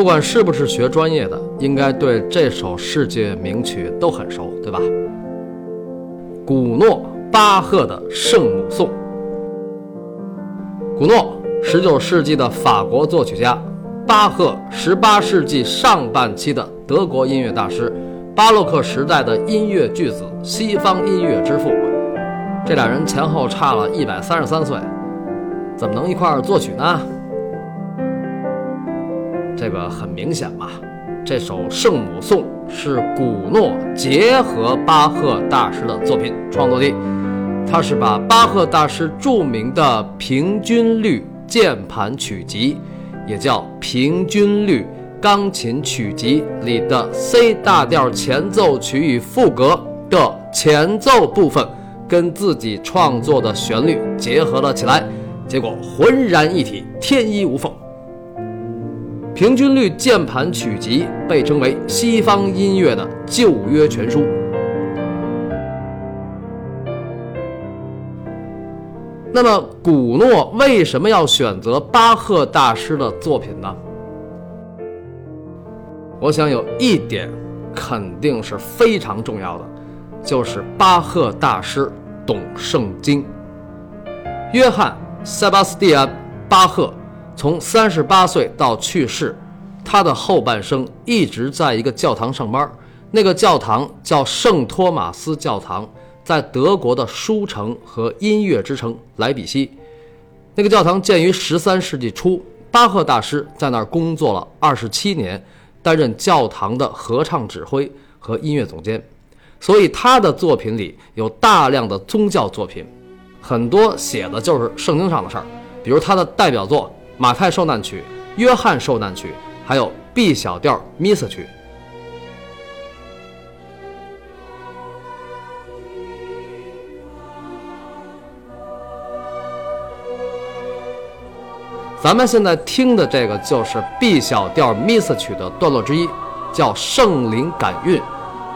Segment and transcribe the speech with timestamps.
[0.00, 4.80] 不管是不是学专业的，应该对这首世界名曲都很熟，对吧？
[6.46, 6.88] 古诺·
[7.30, 8.88] 巴赫的《圣母颂》。
[10.98, 13.52] 古诺，十九世纪的法国作曲家；
[14.06, 17.92] 巴赫，十八世纪上半期的德国音乐大师，
[18.34, 21.70] 巴洛克时代的音乐巨子，西方音乐之父。
[22.64, 24.78] 这俩人前后差了一百三十三岁，
[25.76, 26.98] 怎么能一块儿作曲呢？
[29.60, 30.68] 这个很明显嘛，
[31.22, 36.90] 这首《圣母颂》是古诺结合巴赫大师的作品创作的，
[37.70, 42.78] 他是把巴赫大师著名的平均律键盘曲集，
[43.28, 44.86] 也叫平均律
[45.20, 51.62] 钢琴曲集里的 C 大调前奏曲与副歌的前奏部分。
[52.08, 55.04] 跟自己创作的旋律结合了起来，
[55.46, 57.70] 结果浑然一体，天衣无缝。
[59.40, 64.22] 平均律键盘曲集被称为西方音乐的旧约全书。
[69.32, 73.74] 那么，古诺为什么要选择巴赫大师的作品呢？
[76.20, 77.26] 我想有一点
[77.74, 79.64] 肯定是非常重要的，
[80.22, 81.90] 就是巴赫大师。
[82.26, 83.24] 懂圣经。
[84.52, 86.06] 约翰·塞巴斯蒂安·
[86.46, 86.92] 巴赫
[87.40, 89.34] 从三十八岁到去世，
[89.82, 92.70] 他的后半生一直在一个教堂上班。
[93.12, 95.88] 那个教堂叫圣托马斯教堂，
[96.22, 99.70] 在德国的书城和音乐之城莱比锡。
[100.54, 105.42] 那个教堂建于十三世纪初，巴赫大师在那儿工作了二十七年，
[105.80, 109.02] 担任教堂的合唱指挥和音乐总监。
[109.58, 112.84] 所以他的作品里有大量的宗教作品，
[113.40, 115.44] 很多写的就是圣经上的事儿，
[115.82, 117.98] 比如他的代表作《马太受难曲》
[118.36, 119.28] 《约翰受难曲》，
[119.66, 121.46] 还有 B 小调弥撒曲。
[132.02, 136.08] 咱们现在听的这个就是 B 小调弥撒曲的段落之一，
[136.54, 138.00] 叫圣灵感孕。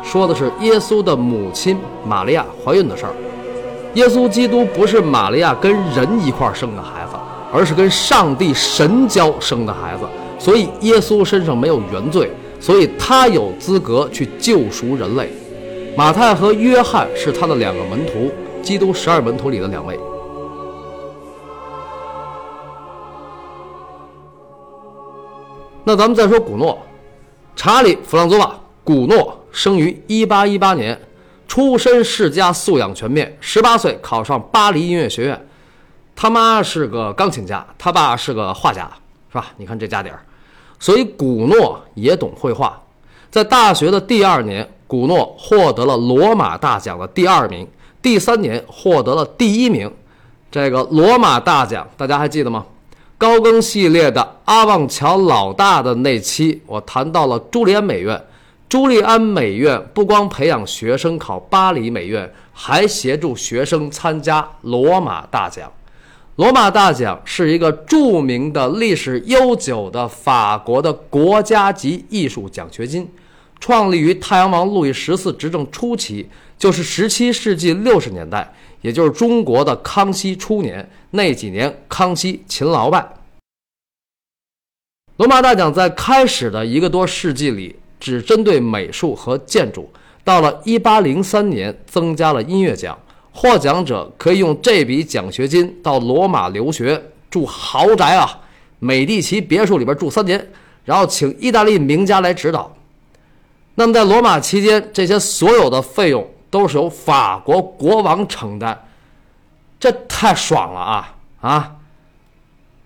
[0.02, 3.12] 说的是耶稣的母亲玛利亚怀孕的事儿。
[3.92, 7.03] 耶稣基督不是玛利亚跟人一块生的孩子，
[7.54, 10.02] 而是跟上帝神交生的孩子，
[10.40, 12.28] 所以耶稣身上没有原罪，
[12.58, 15.30] 所以他有资格去救赎人类。
[15.96, 19.96] 马太和约翰是他的两个门徒，基督十二门徒里的两位。
[25.84, 26.76] 那咱们再说古诺，
[27.54, 29.38] 查理·弗朗佐瓦，古诺。
[29.52, 31.00] 生于一八一八年，
[31.46, 33.36] 出身世家，素养全面。
[33.38, 35.46] 十八岁考上巴黎音乐学院，
[36.16, 38.90] 他妈是个钢琴家，他爸是个画家，
[39.30, 39.46] 是吧？
[39.56, 40.20] 你看这家底儿，
[40.78, 42.80] 所以古诺也懂绘画。
[43.30, 47.66] 在大学的第二年，古诺获得了罗马大奖的第二名，
[48.00, 49.92] 第三年获得了第一名。
[50.50, 52.64] 这个罗马大奖大家还记得吗？
[53.18, 58.24] 高更系列的阿旺桥老大的那期，我谈到了朱利安美院。
[58.68, 65.70] 朱利安美院不光培养学生考巴黎美院，还协助学生参加罗马大奖。
[66.36, 73.08] 罗马大奖是一个著名的、历史悠久的法国的国家级艺术奖学金，
[73.60, 76.28] 创立于太阳王路易十四执政初期，
[76.58, 83.06] 就是十七世纪六十年代，也就是中国的康熙初年那几年，康熙勤劳败。
[85.16, 87.76] 罗马大奖在开始的一个多世纪里。
[88.00, 89.88] 只针对美术和建筑，
[90.22, 92.98] 到了一八零三年增加了音乐奖，
[93.36, 98.40] 获奖者可以用这笔奖学金到罗马留学，住豪宅啊，
[98.78, 100.48] 美第奇别墅里边住三年，
[100.84, 102.72] 然后请意大利名家来指导。
[103.74, 108.78] 那么在罗马期间，这些所有的费用都是由法国国王承担，
[109.80, 111.76] 这太爽了啊啊！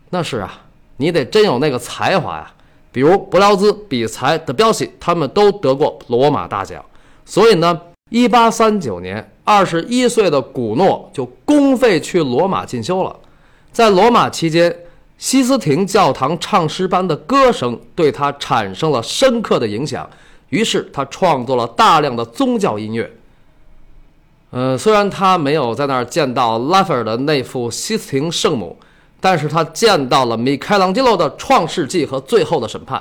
[0.09, 0.63] 那是啊，
[0.97, 2.51] 你得真有那个才华呀。
[2.91, 6.83] 比如伯辽兹、比才、德彪西，他们都得过罗马大奖。
[7.27, 7.79] 所以呢，
[8.09, 13.15] 一八三九年，二十一岁的古诺就公费去罗马进修了。
[13.73, 14.75] 在罗马期间，
[15.19, 20.09] 西斯廷教堂唱诗班的歌声对他产生了深刻的影响，
[20.49, 23.11] 于是他创作了大量的宗教音乐。
[24.51, 28.77] 呃，虽然他没有在那儿见到拉斐尔的那幅西斯廷圣母。
[29.21, 32.97] 但是他见到了米开朗基罗的《创世纪》和《最后的审判》，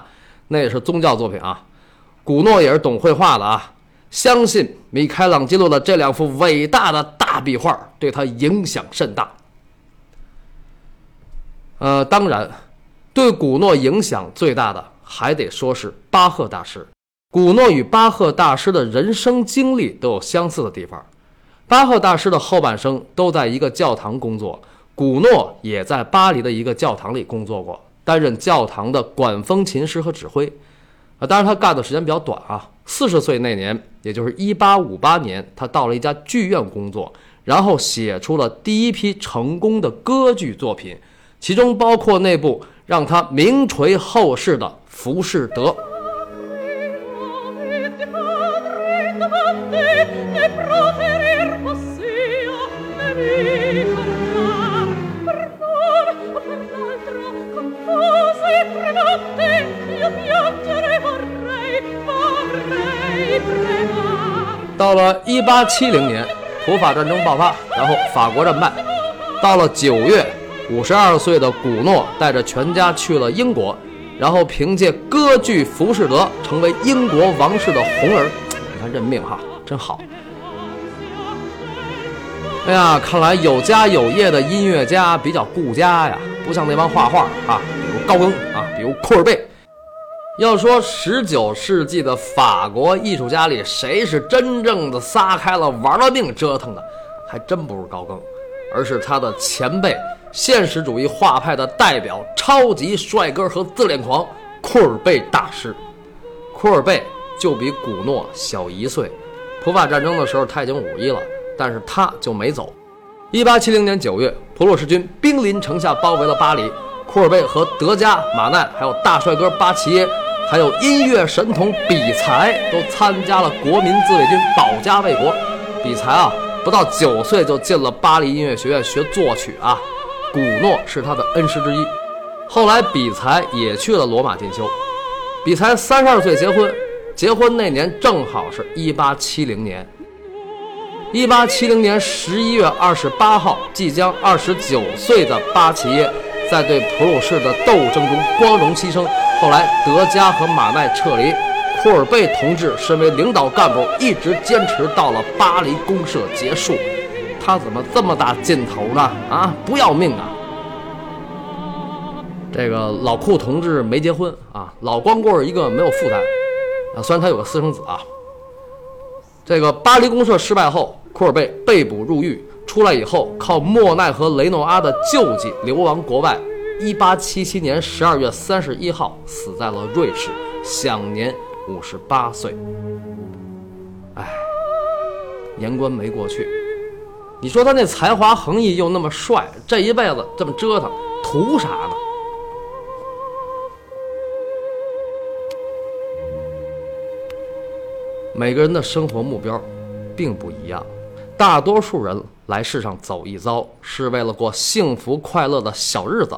[0.48, 1.63] 那也是宗教作品啊。
[2.24, 3.71] 古诺也是懂绘画的啊，
[4.09, 9.31] 相信米开朗基罗的这两幅伟大的大壁画对他影响甚大。
[11.80, 12.50] 呃，当然，
[13.13, 16.88] 对古诺影响最大的还得说是巴赫大师。
[17.30, 21.06] 古诺与巴赫大师的人生经历都有相似的地方。
[21.68, 24.59] 巴赫大师的后半生都在一个教堂工作，
[24.95, 30.51] 古诺也在巴黎的一个教堂里工作过，担任教堂的管风琴师和指挥。
[31.19, 32.69] 啊，当然他干的时间比较短啊。
[32.85, 37.11] 四十岁那年，也就是一八五八年，他到了一家剧院工作，
[37.43, 40.97] 然后写出了第一批成功的歌剧作品，
[41.39, 45.63] 其中包括那部让他名垂后世的《浮士德》。
[64.77, 66.24] 到了一八七零年，
[66.63, 68.71] 普法战争爆发，然后法国战败。
[69.41, 70.25] 到了九月，
[70.69, 73.75] 五十二岁的古诺带着全家去了英国，
[74.19, 78.29] 然后凭借歌剧《浮士德》成为英国王室的红儿。
[78.51, 80.00] 你看认命哈，真好。
[82.68, 89.44] 哎呀，看来有家有业的音乐家比较顾家呀，不像那帮画画啊，比如高更啊，比如库尔贝。
[90.37, 96.83] 要说十九世纪的法国艺术家里，谁是真正的撒开了玩了命折腾的，
[97.27, 98.21] 还真不是高更，
[98.71, 99.97] 而是他的前辈，
[100.31, 104.23] 现实主义画派的代表，超级帅哥和自恋狂
[104.61, 105.75] 库尔贝大师。
[106.53, 107.03] 库尔贝
[107.39, 109.11] 就比古诺小一岁，
[109.63, 111.19] 普法战争的时候他已经五一了，
[111.57, 112.71] 但是他就没走。
[113.31, 116.71] 一八七零年九月，普鲁士军兵临城下，包围了巴黎。
[117.07, 120.07] 库尔贝和德加、马奈，还有大帅哥巴齐耶。
[120.49, 125.33] 还有音乐神童比才都参加了国民自卫军，保家卫国。
[125.83, 126.33] 比才啊，
[126.63, 129.77] 不到九岁就进了巴黎音乐学院学作曲啊。
[130.31, 131.85] 古诺是他的恩师之一。
[132.47, 134.69] 后来比才也去了罗马进修。
[135.44, 136.73] 比才三十二岁结婚，
[137.13, 139.85] 结婚那年正好是一八七零年。
[141.11, 146.11] 一八七零年十一月二十八号，即将二十九岁的巴齐耶
[146.49, 149.05] 在对普鲁士的斗争中光荣牺牲。
[149.39, 151.31] 后来，德加和马奈撤离，
[151.81, 156.73] 库尔贝同志身为领导干部，一直坚持到了巴黎公社结束。
[157.39, 159.01] 他怎么这么大劲头呢？
[159.29, 160.29] 啊，不要命啊！
[162.51, 166.19] 这个老库同志没结婚啊，老光棍一个，没有负担
[166.95, 167.01] 啊。
[167.01, 167.99] 虽然他有个私生子啊。
[169.45, 176.37] 这个巴黎公社失败后，库尔贝被捕入狱，出来以后靠莫奈和雷诺阿的救济流亡国外。
[176.79, 180.29] 一八七七年十二月三十一号，死在了瑞士，
[180.63, 181.33] 享年
[181.67, 182.55] 五十八岁。
[184.13, 184.27] 哎，
[185.55, 186.47] 年关没过去，
[187.41, 190.91] 你说他那才华横溢又那么帅，这一辈子这么折腾，
[191.23, 191.95] 图啥呢？
[198.35, 199.59] 每个人的生活目标
[200.15, 200.85] 并不一样，
[201.37, 206.35] 大多数人来世上走一遭，是为了过幸福快乐的小日子。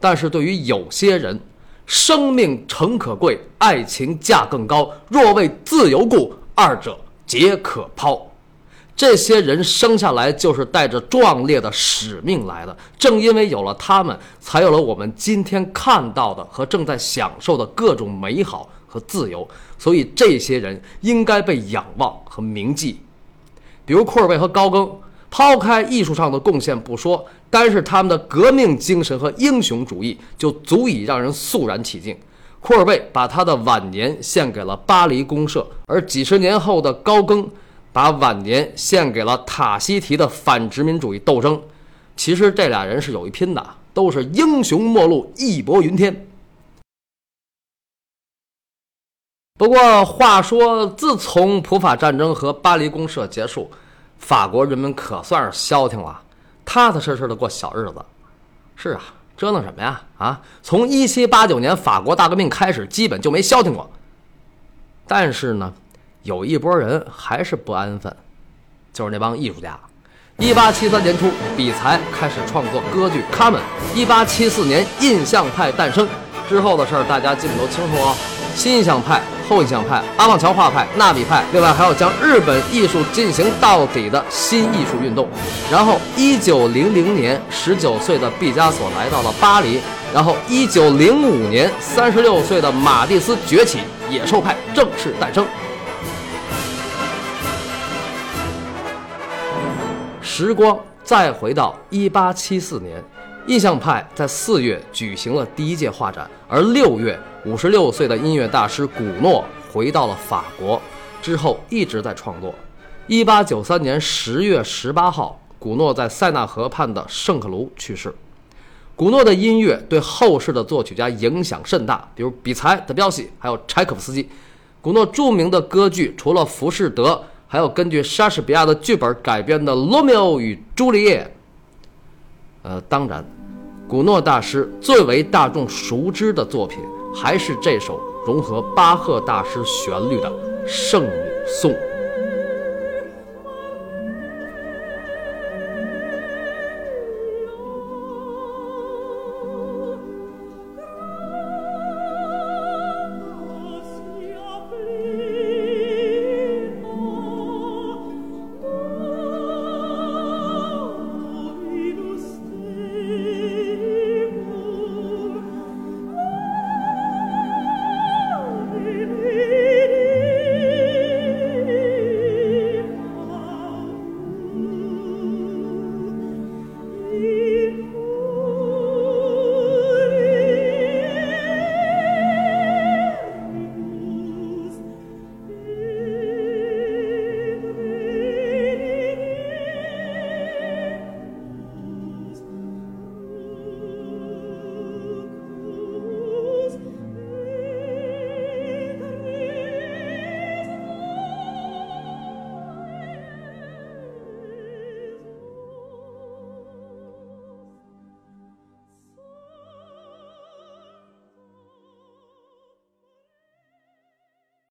[0.00, 1.38] 但是对于有些人，
[1.86, 4.90] 生命诚可贵，爱情价更高。
[5.08, 8.26] 若为自由故，二者皆可抛。
[8.96, 12.76] 这些人生下来就是带着壮烈的使命来的。
[12.98, 19.46] 正因为有了他们，才有了我们今天看到的和正在享受的各种美好和自由。
[19.78, 23.00] 所以，这些人应该被仰望和铭记。
[23.90, 24.88] 比如库尔贝和高更。
[25.28, 32.16] 抛开艺术上的贡献不说，单是他们的革命精神和英雄主义就足以让人肃然起敬。
[32.60, 37.48] 库尔贝把他的晚年献给了巴黎公社，而几十年后的高更
[37.92, 41.60] 把晚年献给了塔西提的反殖民主义斗争。
[42.16, 46.28] 其实这俩人是有一拼的，都是英雄末路，义薄云天。
[49.56, 53.70] 不过话说，自从普法战争和巴黎公社结束。
[54.20, 56.20] 法国人民可算是消停了，
[56.64, 58.04] 踏踏实实的过小日子。
[58.76, 59.02] 是啊，
[59.36, 60.00] 折腾什么呀？
[60.18, 63.90] 啊，从一七八九年法国大革命开始，基本就没消停过。
[65.08, 65.72] 但是呢，
[66.22, 68.14] 有一波人还是不安分，
[68.92, 69.76] 就是那帮艺术家。
[70.38, 73.60] 一八七三年初，比才开始创作歌剧《卡门》。
[73.94, 76.08] 一八七四年，印象派诞生。
[76.48, 78.16] 之后的事儿，大家基本都清楚哦。
[78.54, 85.28] 新印象派、后印象派、阿旺桥画派、纳比派，另外还有将日本艺术进行到底的新艺术运动。
[85.68, 89.80] 然后，一九零零年，十九岁的毕加索来到了巴黎。
[90.14, 95.44] 然后，一九零五年，三十六岁的马蒂斯崛起，野兽派正式诞生。
[100.22, 103.02] 时光再回到一八七四年，
[103.46, 110.80] 印象派在四月举行了第一届画展，而六月，五十六岁的音乐大师古诺回到了法国，
[111.22, 112.54] 之后一直在创作。
[113.06, 118.14] 一八九三年十月十八号，古诺在塞纳河畔的圣克卢去世。
[118.94, 124.28] 古诺的音乐对后世的作曲家影响甚大，比如比才、德彪西，还有柴可夫斯基。
[124.82, 127.12] 古诺著名的歌剧除了《浮士德》，
[127.48, 131.24] 还有根据莎士比亚的剧本改编的《罗密欧与朱丽叶》。
[132.62, 133.24] 呃，当然，
[133.88, 136.78] 古诺大师最为大众熟知的作品
[137.14, 140.30] 还是这首融合巴赫大师旋律的
[140.66, 141.10] 《圣母
[141.46, 141.70] 颂》。